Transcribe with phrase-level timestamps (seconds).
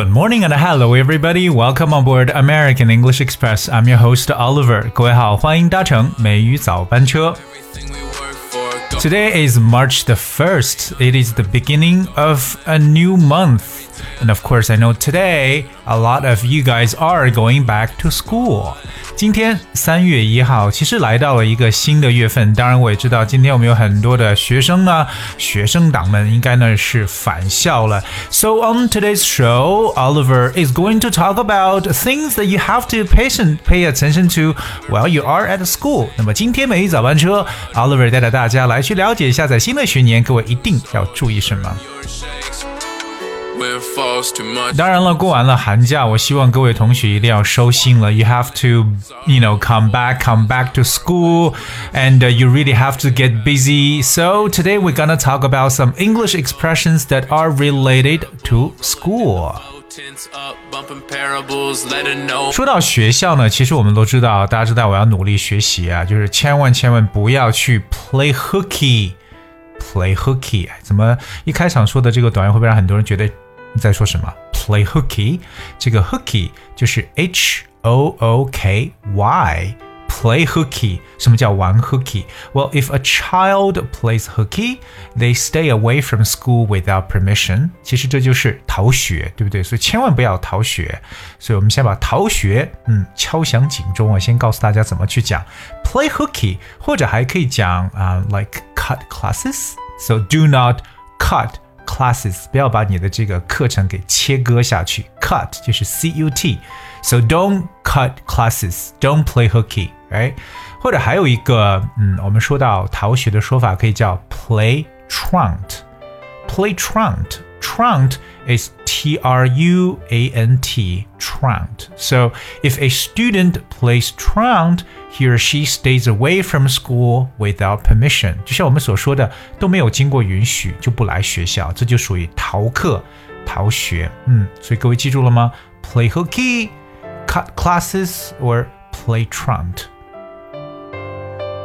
[0.00, 1.50] Good morning and hello everybody.
[1.50, 3.68] Welcome on board American English Express.
[3.68, 4.90] I'm your host Oliver.
[4.92, 7.36] 各位好，欢迎搭乘美语早班车。
[8.98, 10.96] Today is March the 1st.
[10.98, 13.60] It is the beginning of a new month.
[14.20, 18.10] And of course, I know today a lot of you guys are going back to
[18.10, 18.74] school.
[19.16, 22.52] 今天三月一号，其实来到了一个新的月份。
[22.52, 25.06] 当然，我也知道今天我们有很多的学生呢，
[25.38, 28.02] 学生党们应该呢是返校了。
[28.30, 33.60] So on today's show, Oliver is going to talk about things that you have to patient
[33.66, 34.58] pay attention to
[34.90, 36.08] while you are at school。
[36.16, 41.74] 那么今天美语早班车，Oliver 带着大家来去了解一下，在新的学年各位一定要注意什么。
[44.76, 48.12] 当然了，过完了寒假，我希望各位同学一定要收心了。
[48.12, 48.86] You have to,
[49.26, 51.54] you know, come back, come back to school,
[51.92, 54.02] and uh, you really have to get busy.
[54.02, 59.54] So today we're gonna talk about some English expressions that are related to school.
[62.52, 73.30] 说到学校呢，其实我们都知道，大家知道我要努力学习啊，就是千万千万不要去 play hooky。play hooky，怎么一开场说的这个短语会不会让很多人觉得
[73.74, 74.32] 你在说什么？
[74.52, 75.40] Play hooky，
[75.78, 84.78] 这个 hooky 就是 H O O K Y。Play hooky，什么叫玩 hooky？Well, if a child plays hooky,
[85.14, 87.70] they stay away from school without permission。
[87.82, 89.62] 其实这就是逃学，对不对？
[89.62, 91.02] 所以千万不要逃学。
[91.38, 94.18] 所以我们先把逃学，嗯，敲响警钟啊！
[94.18, 95.44] 先告诉大家怎么去讲
[95.84, 100.80] play hooky，或者还可以讲啊、uh,，like cut classes。So do not
[101.18, 101.50] cut
[102.01, 105.05] classes，不要把你的这个课程给切割下去。
[105.21, 110.33] Cut 就是 C U T，so don't cut classes，don't play hooky，right？
[110.81, 117.37] 或者还有一个，嗯，我们说到逃学的说法可以叫 play truant，play truant。
[117.60, 121.88] Truant is T R U A N T, truant.
[121.96, 128.36] So if a student plays truant, he or she stays away from school without permission.
[128.44, 133.02] 就像我们所说的，都没有经过允许就不来学校，这就属于逃课、
[133.44, 134.10] 逃学。
[134.26, 135.50] 嗯，所以各位记住了吗？
[135.82, 136.68] Play hooky,
[137.26, 139.86] cut classes, or play truant.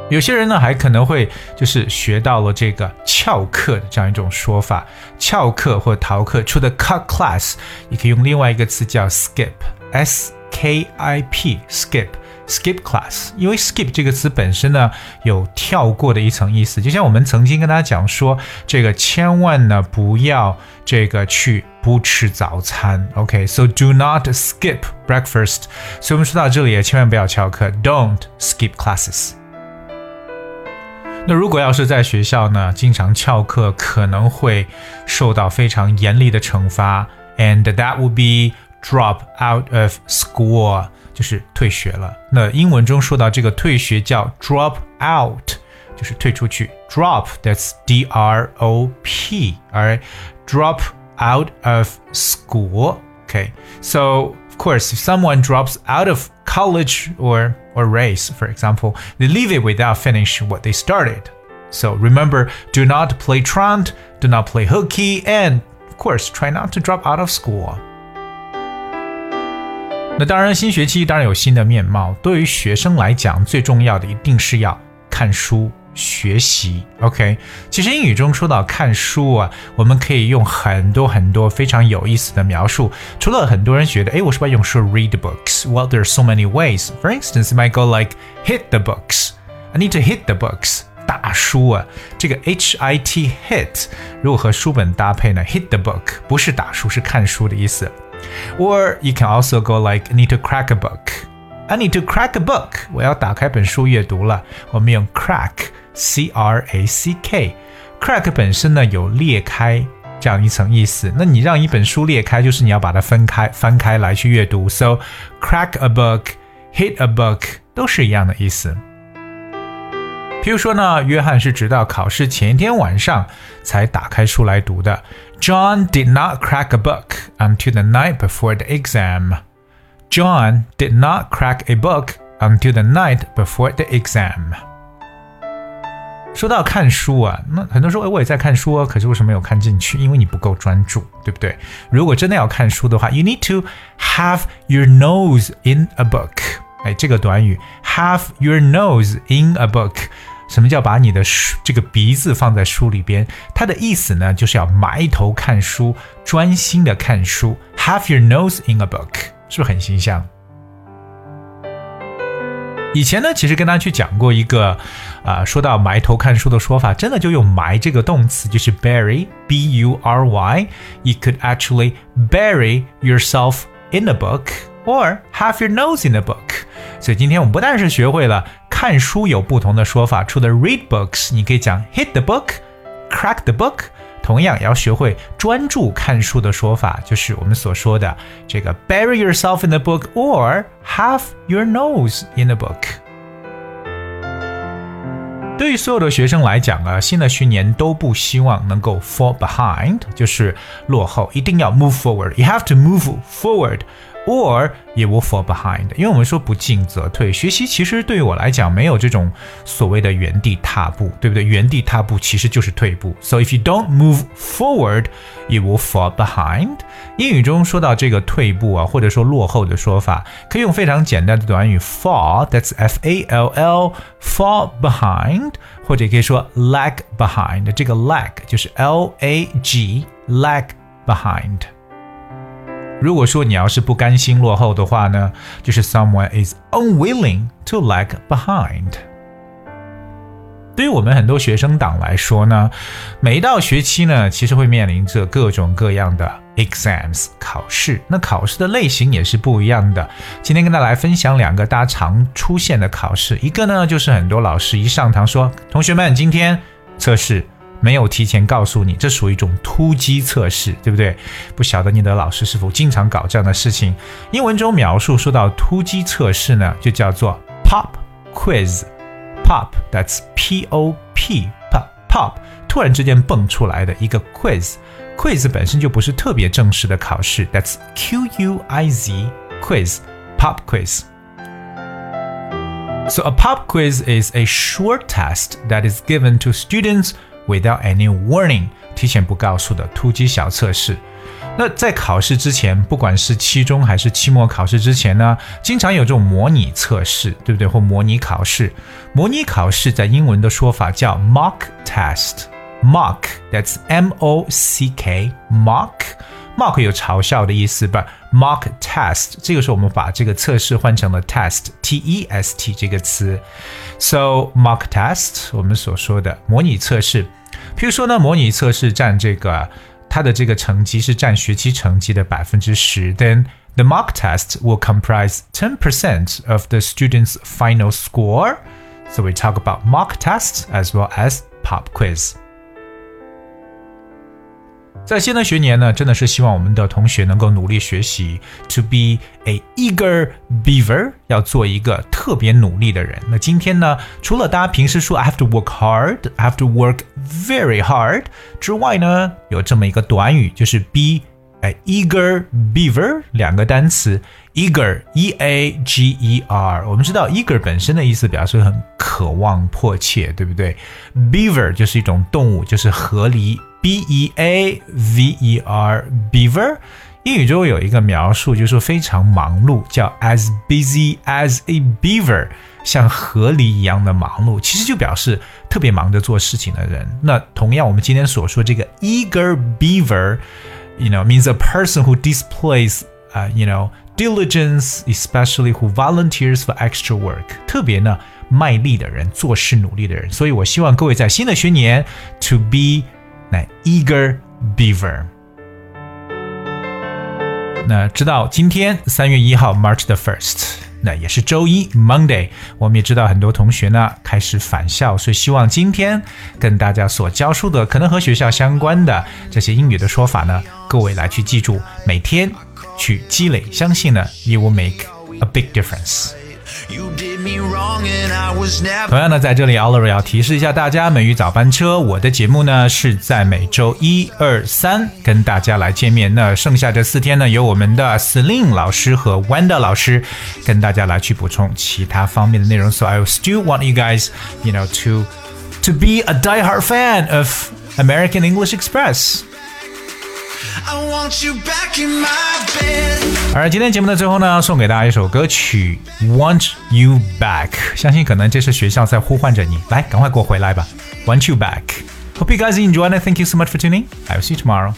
[0.09, 4.87] 有些人呢，还可能会就是学到了这个翘课的这样一种说法，
[5.19, 6.43] 翘课或逃课。
[6.45, 7.55] 除了 cut class，
[7.89, 13.31] 你可以用另外一个词叫 skip，s k i p，skip，skip class。
[13.37, 14.89] 因为 skip 这个词本身呢，
[15.25, 16.81] 有跳过的一层意思。
[16.81, 23.09] 就像我们曾经跟大家讲说，这个千万呢不要这个去不吃早餐。
[23.17, 25.65] OK，so do not skip breakfast。
[26.01, 29.33] 所以我们说到这里也千万不要翘课，don't skip classes。
[31.29, 34.65] 那如果要是在学校呢，经常翘课，可能会
[35.07, 37.05] 受到非常严厉的惩罚
[37.37, 42.17] ，and that would be drop out of school，就是退学了。
[42.31, 45.57] 那英文中说到这个退学叫 drop out，
[45.97, 46.71] 就是退出去。
[46.89, 50.79] drop，that's D R O P，alright，drop
[51.21, 54.33] out of school，OK，so。
[54.56, 59.52] Okay，so of course, if someone drops out of college or or race, for example, they leave
[59.52, 61.24] it without finish what they started.
[61.70, 66.72] So remember, do not play truant, do not play hooky, and of course, try not
[66.74, 67.78] to drop out of school.
[70.20, 72.14] 那当然，新学期当然有新的面貌。
[72.22, 74.78] 对于学生来讲，最重要的一定是要
[75.10, 75.72] 看书。
[75.96, 77.38] 学习，OK。
[77.70, 82.92] 其实英语中说到看书啊，我们可以用很多很多非常有意思的描述。
[83.20, 86.90] 除了很多人觉得，哎，我是不是用说 read books？Well, there are so many ways.
[87.02, 88.16] For instance, it might go like
[88.46, 89.32] hit the books.
[89.74, 90.84] I need to hit the books.
[91.06, 91.86] 打书啊，
[92.18, 93.88] 这个 H I T hit
[94.22, 97.92] 如果和书本搭配呢，hit the book 不是打书，是看书的意思。
[98.58, 101.00] Or you can also go like need to crack a book.
[101.68, 102.70] I need to crack a book.
[102.94, 104.42] 我要打开本书阅读了。
[104.72, 105.52] 我们用 crack。
[105.96, 109.86] C R A C K，crack 本身呢有裂开
[110.20, 111.12] 这样一层意思。
[111.18, 114.70] 那你让一本书裂开，就是你要把它分开、翻开来去阅读。
[114.70, 115.00] So
[115.42, 116.34] crack a book,
[116.74, 117.42] hit a book
[117.74, 118.76] 都是一样的意思。
[120.44, 123.28] 譬如说呢，约翰是直到考试前一天晚上
[123.62, 125.04] 才打开书来读的。
[125.40, 129.38] John did not crack a book until the night before the exam.
[130.10, 134.54] John did not crack a book until the night before the exam.
[136.37, 139.97] 说到看书啊，那很多人说，哎，我也在看书啊，可是为什么没有看进去？
[139.97, 141.57] 因为你不够专注，对不对？
[141.91, 143.67] 如果真的要看书的话，you need to
[143.99, 146.31] have your nose in a book。
[146.85, 149.95] 哎，这个短语 have your nose in a book，
[150.51, 153.27] 什么叫把你的书这个鼻子放在书里边？
[153.55, 157.57] 它的意思呢，就是要埋头看书，专心的看书。
[157.79, 159.09] Have your nose in a book，
[159.49, 160.29] 是不是很形象？
[162.97, 164.75] 以前呢，其实跟大家去讲过一个，
[165.23, 170.67] 啊，说到埋头看书的说法，真的就用埋这个动词，就是 bury，b u r y。
[171.03, 171.93] You could actually
[172.31, 174.45] bury yourself in a book
[174.87, 176.65] or have your nose in a book。
[176.99, 183.91] 所以今天我们不但是学会了看书有不同的说法，除了 read books，你可以讲 hit the book，crack the book。
[184.26, 188.16] 同样也要学会专注看书的说法，就是我们所说的
[188.48, 192.78] 这个 bury yourself in the book or have your nose in the book。
[195.58, 200.56] 对于所有的学生来讲啊，新的学年都不希望能够 fall behind，就是
[200.88, 203.82] 落后，一定要 move forward。You have to move forward。
[204.27, 209.31] or 也 will fall behind，因为我们说不进则退，学习其实对于我来讲没有这种
[209.65, 211.45] 所谓的原地踏步，对不对？
[211.45, 213.15] 原地踏步其实就是退步。
[213.21, 215.07] So if you don't move forward,
[215.49, 216.79] you will fall behind。
[217.17, 225.53] 英语中说到这个退步啊，或者说落后的说法，可以用非常简单的短语 fall，that's f a l l，fall behind，
[225.87, 227.71] 或者可以说 lag behind。
[227.73, 230.65] 这个 lag 就是 l a g，lag
[231.07, 231.76] behind。
[233.01, 235.33] 如果说你要是不甘心落后的话呢，
[235.63, 238.93] 就是 someone is unwilling to lag behind。
[240.75, 242.71] 对于我们很多学生党来说呢，
[243.21, 248.01] 每一到学期呢，其实会面临着各种各样的 exams 考试。
[248.09, 250.07] 那考试的类型也是不一样的。
[250.43, 256.61] 今天跟大家来分享两个大家常出现的考试，一个呢就是很多老师一上堂说，同学们今天
[256.99, 257.43] 测试。
[257.80, 261.16] 没有提前告诉你，这属于一种突击测试，对不对？
[261.56, 263.96] 不晓得你的老师是否经常搞这样的事情？
[264.32, 267.90] 英文中描述说到突击测试呢，就叫做 pop
[268.34, 272.34] quiz。pop，that's p o p，pop pop，
[272.70, 279.12] 突然之间蹦出来的一个 quiz。quiz 本身就不是特别正式的考试，that's q u i z
[279.62, 287.12] quiz，pop quiz。So a pop quiz is a short test that is given to students
[287.47, 290.97] without any warning，提前不告诉的突击小测试。
[291.59, 297.67] 那在考试之前，不管是期中还是期末考试之前呢，经常有这种模拟测试，对不对？
[297.67, 298.73] 或模拟考试。
[299.15, 301.55] 模拟考试在英文的说法叫 mock
[301.85, 302.45] test。
[302.83, 305.93] mock，that's M O C K，mock。
[306.59, 313.39] mock 有嘲笑的意思不是 mock test 这个时候我们把这个测试换成了 test，t e s t 这个词。
[313.99, 317.27] So mock test 我们所说的模拟测试，
[317.78, 319.70] 譬如说呢，模拟测试占这个
[320.10, 323.46] 它的这个成绩是占学期成绩的百分之十，then
[323.76, 328.58] the mock test will comprise ten percent of the student's final score.
[329.10, 332.36] So we talk about mock tests as well as pop quiz.
[335.07, 340.29] 在新的学年呢，真的是希望我们的同学能够努力学习，to be a eager
[340.65, 343.17] beaver，要做一个特别努力的人。
[343.31, 348.25] 那今天呢，除了大家平时说 I have to work hard，I have to work very hard
[348.59, 351.21] 之外呢，有这么一个短语，就是 be
[351.85, 352.45] eager
[352.75, 354.21] beaver，两个单词
[354.55, 356.89] ，eager，e a g e r。
[356.89, 360.77] 我们知道 eager 本身的意思表示很渴望、迫切，对不对
[361.33, 363.59] ？beaver 就是一种动物，就是河狸。
[363.83, 366.77] B E A V E R beaver，
[367.23, 372.49] 英语中有一个描述，就是说非常忙碌，叫 as busy as a beaver，
[372.83, 375.39] 像河狸一样的忙碌，其实就表示
[375.71, 377.07] 特别忙着做事情的人。
[377.23, 380.39] 那同样，我们今天所说这个 eager beaver
[380.98, 383.02] beaver，you know means a person who displays
[383.34, 388.18] 啊、uh,，you know diligence, especially who volunteers for extra work，特别呢
[388.50, 390.30] 卖力的人，做事努力的人。
[390.30, 392.06] 所以我希望各位在新的学年
[392.42, 393.04] to be
[393.50, 394.38] 那 eager
[394.76, 395.26] beaver。
[397.88, 400.76] 那知道今天三月一号 March the first，
[401.07, 402.49] 那也是周一 Monday。
[402.77, 406.21] 我们也知道很多同学呢开始返校，所以希望今天
[406.59, 412.51] 跟大家所教书的可能和学校相关的这些英语的说法呢，各位来去记住，每天
[412.99, 415.07] 去积累，相信呢，you will make
[415.39, 416.33] a big difference。
[419.09, 426.35] 同样呢，在这里，Oliver 要提示一下大家，美语早班车，我的节目呢是在每周一、二、三跟大家来见面。
[426.35, 430.23] 那剩下这四天呢，由我们的 Celine 老师和 Wanda 老师
[430.65, 432.91] 跟大家来去补充其他方面的内容。
[432.91, 434.29] So I still want you guys,
[434.65, 435.25] you know, to
[435.83, 439.43] to be a diehard fan of American English Express.
[443.54, 446.00] 而今天节目的最后呢，送给大家一首歌曲《
[446.38, 450.88] Want You Back》，相信可能这是学校在呼唤着你，来，赶快给我回来吧，《
[451.30, 453.24] Want You Back》。Hope you guys enjoyed it.
[453.24, 454.06] Thank you so much for tuning.
[454.28, 454.94] I will see you tomorrow.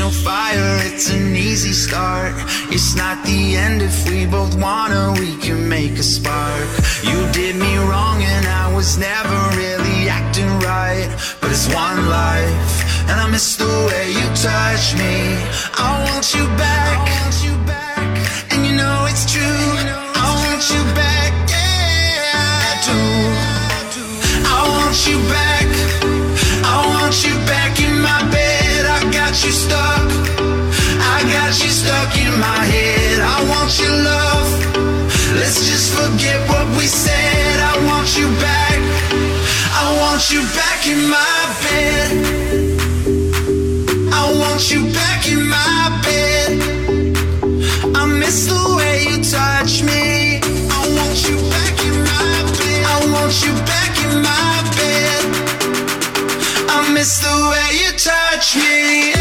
[0.00, 2.32] No fire, it's an easy start.
[2.72, 6.68] It's not the end if we both wanna, we can make a spark.
[7.02, 11.10] You did me wrong and I was never really acting right.
[11.40, 12.72] But it's one life,
[13.10, 15.16] and I miss the way you touch me.
[15.86, 17.00] I want you back,
[18.52, 19.66] and you know it's true.
[20.24, 23.00] I want you back, yeah, I do.
[24.56, 25.59] I want you back.
[29.44, 30.10] You stuck.
[31.16, 33.20] I got you stuck in my head.
[33.20, 34.48] I want your love.
[35.38, 37.60] Let's just forget what we said.
[37.60, 38.78] I want you back.
[39.80, 42.10] I want you back in my bed.
[44.12, 46.50] I want you back in my bed.
[47.96, 50.40] I miss the way you touch me.
[50.68, 52.82] I want you back in my bed.
[52.92, 55.22] I want you back in my bed.
[56.68, 59.19] I miss the way you touch me.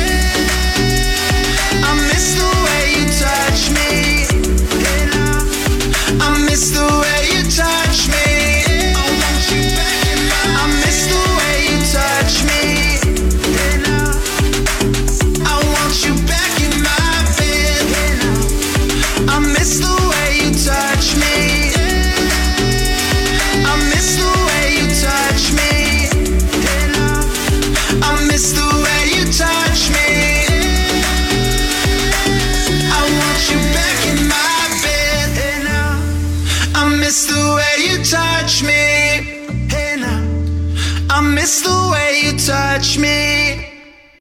[41.49, 43.38] The way you touch me.